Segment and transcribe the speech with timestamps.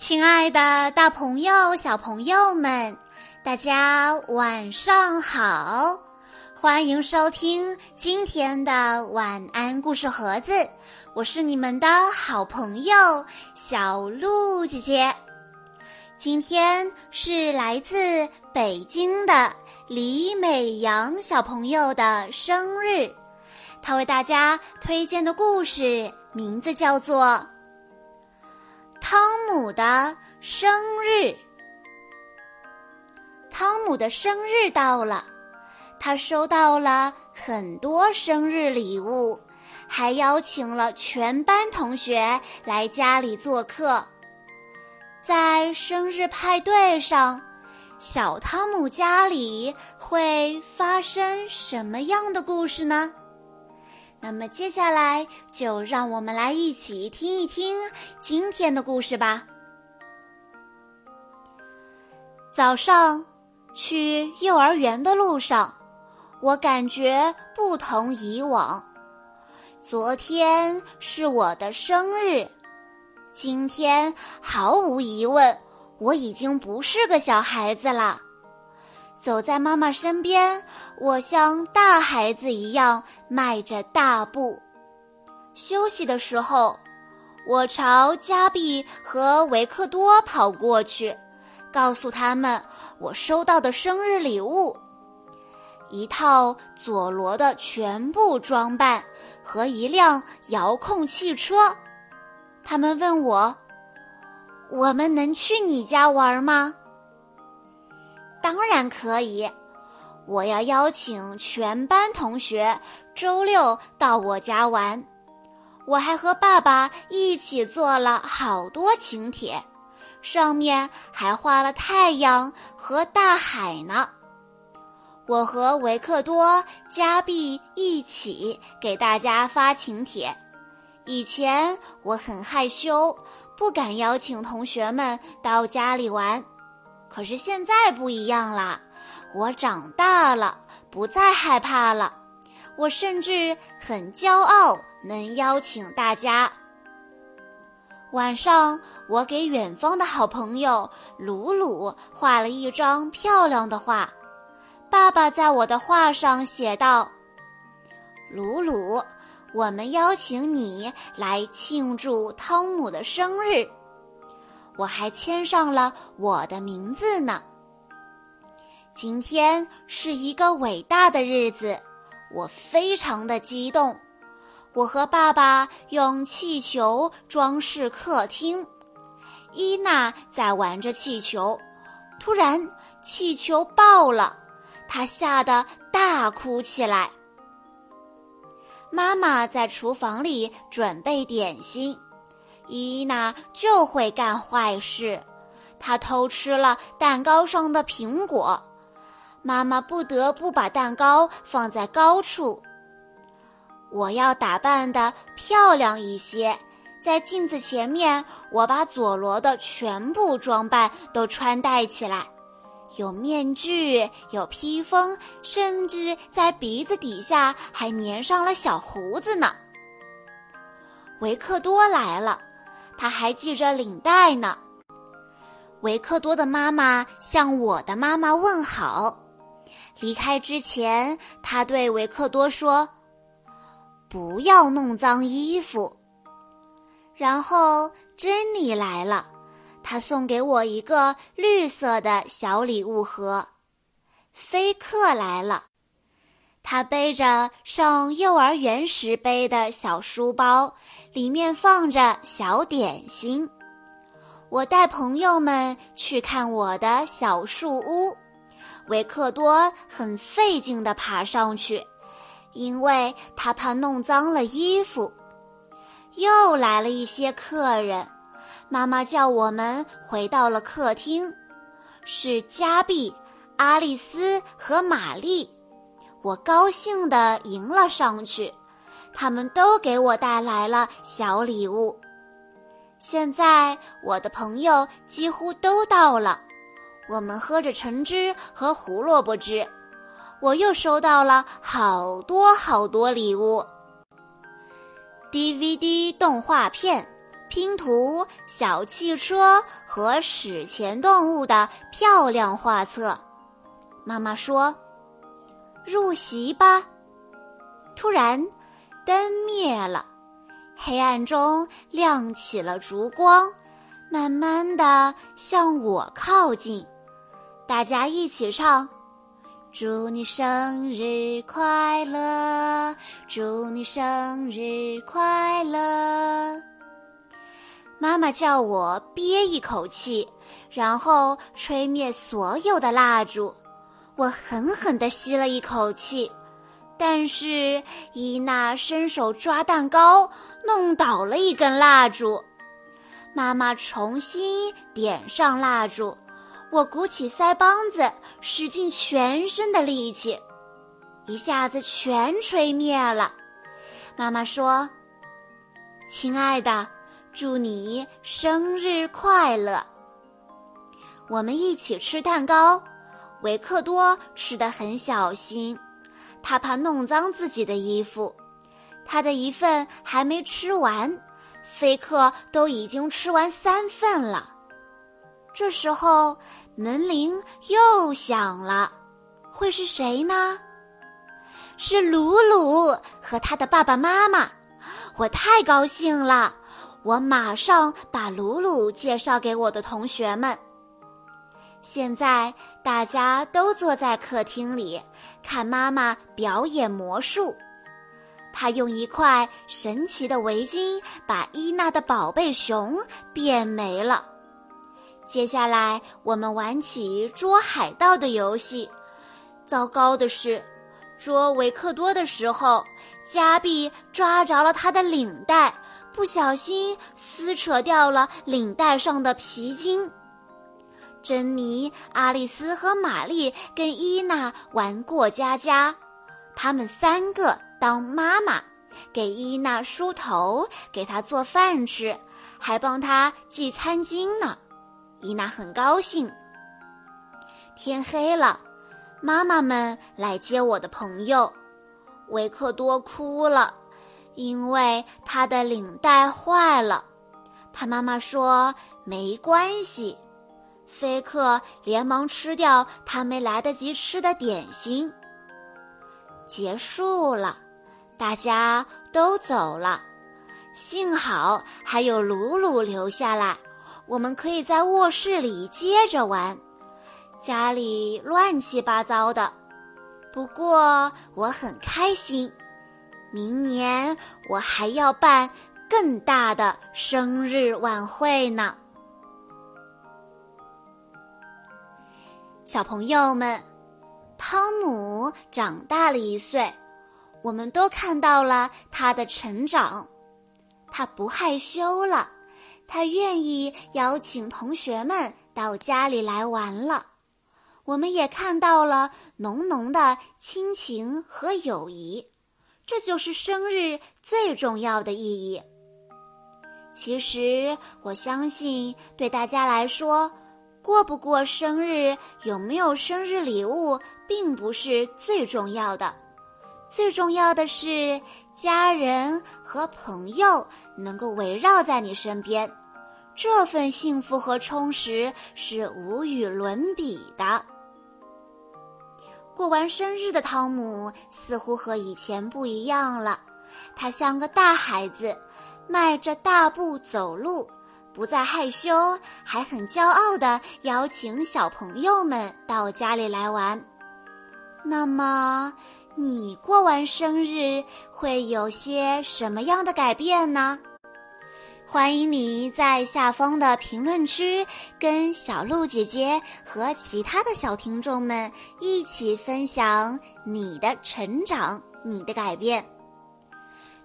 [0.00, 2.96] 亲爱的，大朋友、小朋友们，
[3.44, 6.00] 大家晚上好！
[6.56, 10.52] 欢迎收听今天的晚安故事盒子，
[11.12, 12.94] 我是你们的好朋友
[13.54, 15.14] 小鹿姐姐。
[16.16, 19.52] 今天是来自北京的
[19.86, 23.14] 李美阳小朋友的生日，
[23.82, 27.46] 他为大家推荐的故事名字叫做。
[29.00, 29.18] 汤
[29.48, 30.70] 姆的生
[31.02, 31.34] 日。
[33.50, 35.24] 汤姆的生日到了，
[35.98, 39.40] 他收到了很多生日礼物，
[39.88, 44.04] 还邀请了全班同学来家里做客。
[45.22, 47.40] 在生日派对上，
[47.98, 53.12] 小汤姆家里会发生什么样的故事呢？
[54.20, 57.76] 那么接下来就让我们来一起听一听
[58.18, 59.44] 今天的故事吧。
[62.52, 63.24] 早上
[63.74, 65.74] 去幼儿园的路上，
[66.40, 68.84] 我感觉不同以往。
[69.80, 72.46] 昨天是我的生日，
[73.32, 75.58] 今天毫无疑问，
[75.98, 78.20] 我已经不是个小孩子了。
[79.20, 80.64] 走在妈妈身边，
[80.98, 84.58] 我像大孩子一样迈着大步。
[85.52, 86.74] 休息的时候，
[87.46, 91.14] 我朝加比和维克多跑过去，
[91.70, 92.62] 告诉他们
[92.98, 94.74] 我收到的生日礼物：
[95.90, 99.04] 一套佐罗的全部装扮
[99.44, 101.76] 和一辆遥控汽车。
[102.64, 103.54] 他们问我
[104.72, 106.74] ：“我们能去你家玩吗？”
[108.42, 109.50] 当然可以，
[110.26, 112.80] 我要邀请全班同学
[113.14, 115.04] 周六到我家玩。
[115.86, 119.62] 我还和爸爸一起做了好多请帖，
[120.22, 124.08] 上面还画了太阳和大海呢。
[125.26, 130.36] 我和维克多、加币一起给大家发请帖。
[131.06, 133.16] 以前我很害羞，
[133.56, 136.44] 不敢邀请同学们到家里玩。
[137.10, 138.80] 可是现在不一样啦，
[139.34, 140.58] 我长大了，
[140.90, 142.14] 不再害怕了。
[142.76, 146.50] 我甚至很骄傲，能邀请大家。
[148.12, 150.88] 晚上，我给远方的好朋友
[151.18, 154.08] 鲁鲁画了一张漂亮的画。
[154.88, 157.10] 爸爸在我的画上写道
[158.32, 159.02] ：“鲁鲁，
[159.52, 163.68] 我们邀请你来庆祝汤姆的生日。”
[164.76, 167.42] 我还签上了我的名字呢。
[168.94, 171.78] 今天是一个伟大的日子，
[172.34, 173.98] 我非常的激动。
[174.72, 178.66] 我和爸爸用气球装饰客厅，
[179.52, 181.58] 伊娜在玩着气球，
[182.20, 182.70] 突然
[183.02, 184.36] 气球爆了，
[184.88, 187.10] 她吓得大哭起来。
[188.92, 191.96] 妈妈在厨房里准备点心。
[192.70, 195.20] 伊娜就会干坏事，
[195.80, 198.62] 她偷吃了蛋糕上的苹果，
[199.42, 202.62] 妈妈不得不把蛋糕放在高处。
[203.90, 206.56] 我要打扮的漂亮一些，
[207.02, 212.24] 在镜子前面，我把佐罗的全部装扮都穿戴起来，
[212.98, 219.52] 有面具，有披风，甚至在鼻子底下还粘上了小胡子呢。
[221.20, 222.40] 维克多来了。
[223.00, 224.58] 他还系着领带呢。
[225.80, 229.18] 维克多的妈妈向我的妈妈问好。
[230.00, 232.86] 离开之前，他对维克多说
[234.10, 235.96] ：“不要弄脏衣服。”
[237.16, 239.30] 然后珍妮来了，
[239.82, 243.48] 她送给我一个绿色的小礼物盒。
[244.30, 245.64] 菲克来了，
[246.62, 250.74] 他背着上幼儿园时背的小书包。
[251.12, 253.50] 里面放着小点心。
[254.48, 258.16] 我带朋友们去看我的小树屋，
[258.86, 261.84] 维克多很费劲地爬上去，
[262.52, 265.12] 因为他怕弄脏了衣服。
[266.14, 268.06] 又来了一些客人，
[268.68, 271.32] 妈妈叫我们回到了客厅，
[272.04, 273.12] 是加碧、
[273.56, 275.50] 阿丽丝和玛丽。
[276.22, 278.52] 我高兴地迎了上去。
[279.12, 281.98] 他们都给我带来了小礼物。
[282.98, 286.40] 现在我的朋友几乎都到了，
[287.08, 289.66] 我们喝着橙汁和胡萝卜汁。
[290.40, 293.64] 我又收到了好多好多礼物
[295.32, 297.06] ：DVD 动画片、
[297.48, 303.18] 拼图、小汽车和史前动物的漂亮画册。
[304.04, 304.74] 妈妈说
[305.84, 306.82] ：“入席吧。”
[307.96, 308.42] 突然，
[309.04, 310.04] 灯灭了，
[310.76, 313.52] 黑暗中亮起了烛光，
[314.10, 316.86] 慢慢的向我靠近。
[317.66, 318.88] 大家一起唱
[319.70, 322.96] ：“祝你生日快乐，
[323.28, 326.60] 祝你生日快乐。”
[328.00, 330.26] 妈妈叫我憋一口气，
[330.70, 333.54] 然后吹灭所有的蜡烛。
[334.20, 336.30] 我狠狠地吸了一口气。
[336.98, 337.82] 但是
[338.12, 340.30] 伊娜伸手抓蛋糕，
[340.66, 342.44] 弄倒了一根蜡烛。
[343.34, 346.14] 妈妈重新点上蜡烛，
[346.70, 348.12] 我鼓起腮帮子，
[348.42, 350.38] 使尽全身的力气，
[351.24, 353.32] 一下子全吹灭了。
[354.18, 354.86] 妈妈说
[356.12, 356.86] ：“亲爱的，
[357.32, 359.82] 祝你生日快乐。”
[361.30, 362.82] 我们一起吃蛋糕，
[363.42, 365.78] 维克多吃的很小心。
[366.42, 368.34] 他怕弄脏自己的衣服，
[369.04, 371.22] 他的一份还没吃完，
[371.62, 374.48] 菲克都已经吃完三份了。
[375.52, 376.36] 这时候
[376.76, 378.90] 门铃又响了，
[379.52, 380.58] 会是谁呢？
[381.76, 384.50] 是鲁鲁和他的爸爸妈妈。
[385.16, 386.54] 我太高兴了，
[387.02, 390.56] 我马上把鲁鲁介绍给我的同学们。
[391.82, 395.00] 现在大家都坐在客厅里
[395.42, 397.54] 看妈妈表演魔术。
[398.52, 402.98] 她用一块神奇的围巾把伊娜的宝贝熊
[403.32, 404.26] 变没了。
[405.26, 408.90] 接下来我们玩起捉海盗的游戏。
[409.64, 410.60] 糟糕的是，
[411.16, 412.84] 捉维克多的时候，
[413.24, 415.72] 加比抓着了他的领带，
[416.12, 420.10] 不小心撕扯掉了领带上的皮筋。
[421.22, 425.94] 珍妮、阿丽丝和玛丽跟伊娜玩过家家，
[426.56, 428.62] 他们三个当妈妈，
[429.12, 432.18] 给伊娜梳头，给她做饭吃，
[432.58, 434.56] 还帮她系餐巾呢。
[435.20, 436.30] 伊娜很高兴。
[437.76, 438.60] 天黑了，
[439.20, 441.52] 妈妈们来接我的朋友。
[442.28, 443.74] 维克多哭了，
[444.34, 447.04] 因为他的领带坏了。
[447.72, 448.74] 他妈妈说
[449.04, 450.16] ：“没关系。”
[450.90, 455.10] 菲克连忙吃掉他没来得及吃的点心。
[456.46, 457.56] 结束了，
[458.18, 460.02] 大家都走了，
[460.74, 463.56] 幸好还有鲁鲁留下来，
[464.06, 466.58] 我们可以在卧室里接着玩。
[467.38, 469.50] 家里乱七八糟的，
[470.32, 472.52] 不过我很开心。
[473.32, 474.16] 明年
[474.48, 475.48] 我还要办
[475.88, 478.76] 更大的生日晚会呢。
[482.70, 483.60] 小朋友们，
[484.38, 486.72] 汤姆长大了一岁，
[487.42, 490.06] 我们都看到了他的成长。
[490.88, 492.30] 他不害羞了，
[492.86, 497.06] 他愿意邀请同学们到家里来玩了。
[497.86, 502.24] 我们也看到了浓浓的亲情和友谊，
[502.86, 505.60] 这就是生日最重要的意义。
[506.94, 510.30] 其实，我相信对大家来说。
[510.82, 516.14] 过不过生日，有没有生日礼物，并不是最重要的，
[516.88, 518.20] 最重要的是
[518.56, 522.70] 家人和朋友能够围绕在你身边，
[523.34, 527.62] 这份幸福和充实是无与伦比的。
[529.54, 533.38] 过完生日的汤姆似乎和以前不一样了，
[533.94, 535.36] 他像个大孩子，
[535.86, 537.68] 迈着大步走路。
[538.20, 543.82] 不再害羞，还很骄傲地邀请小朋友们到家里来玩。
[544.84, 545.72] 那么，
[546.16, 550.78] 你过完生日会有些什么样的改变呢？
[551.86, 554.66] 欢迎你在下方的评论区
[554.98, 562.84] 跟小鹿姐姐和其他的小听众们一起分享你的成长、你的改变。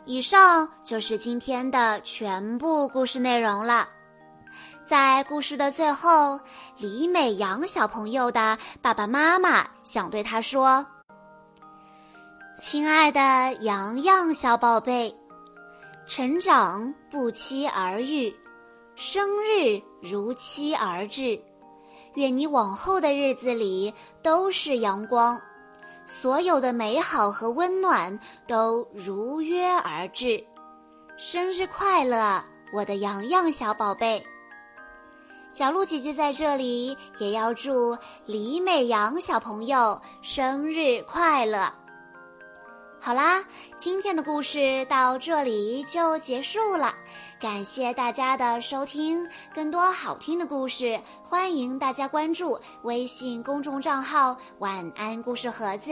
[0.06, 3.90] 以上就是今天的全部故事内容了。
[4.86, 6.40] 在故事的最后，
[6.78, 10.86] 李美阳小朋友的爸爸妈妈想对他说
[12.56, 13.20] ：“亲爱的
[13.62, 15.12] 洋洋小宝贝，
[16.06, 18.32] 成长不期而遇，
[18.96, 21.42] 生日如期而至。
[22.14, 25.42] 愿你往后的日子里都是阳光，
[26.06, 30.46] 所有的美好和温暖都如约而至。
[31.18, 34.24] 生日快乐，我的洋洋小宝贝。
[35.56, 41.72] 小鹿姐姐在这里也要祝李美阳小朋友生日快乐。
[43.00, 43.42] 好啦，
[43.78, 46.94] 今天的故事到这里就结束了，
[47.40, 49.26] 感谢大家的收听。
[49.54, 55.92] 更多好听的故事，欢迎大家关注微信公众账号“晚安故事盒子”，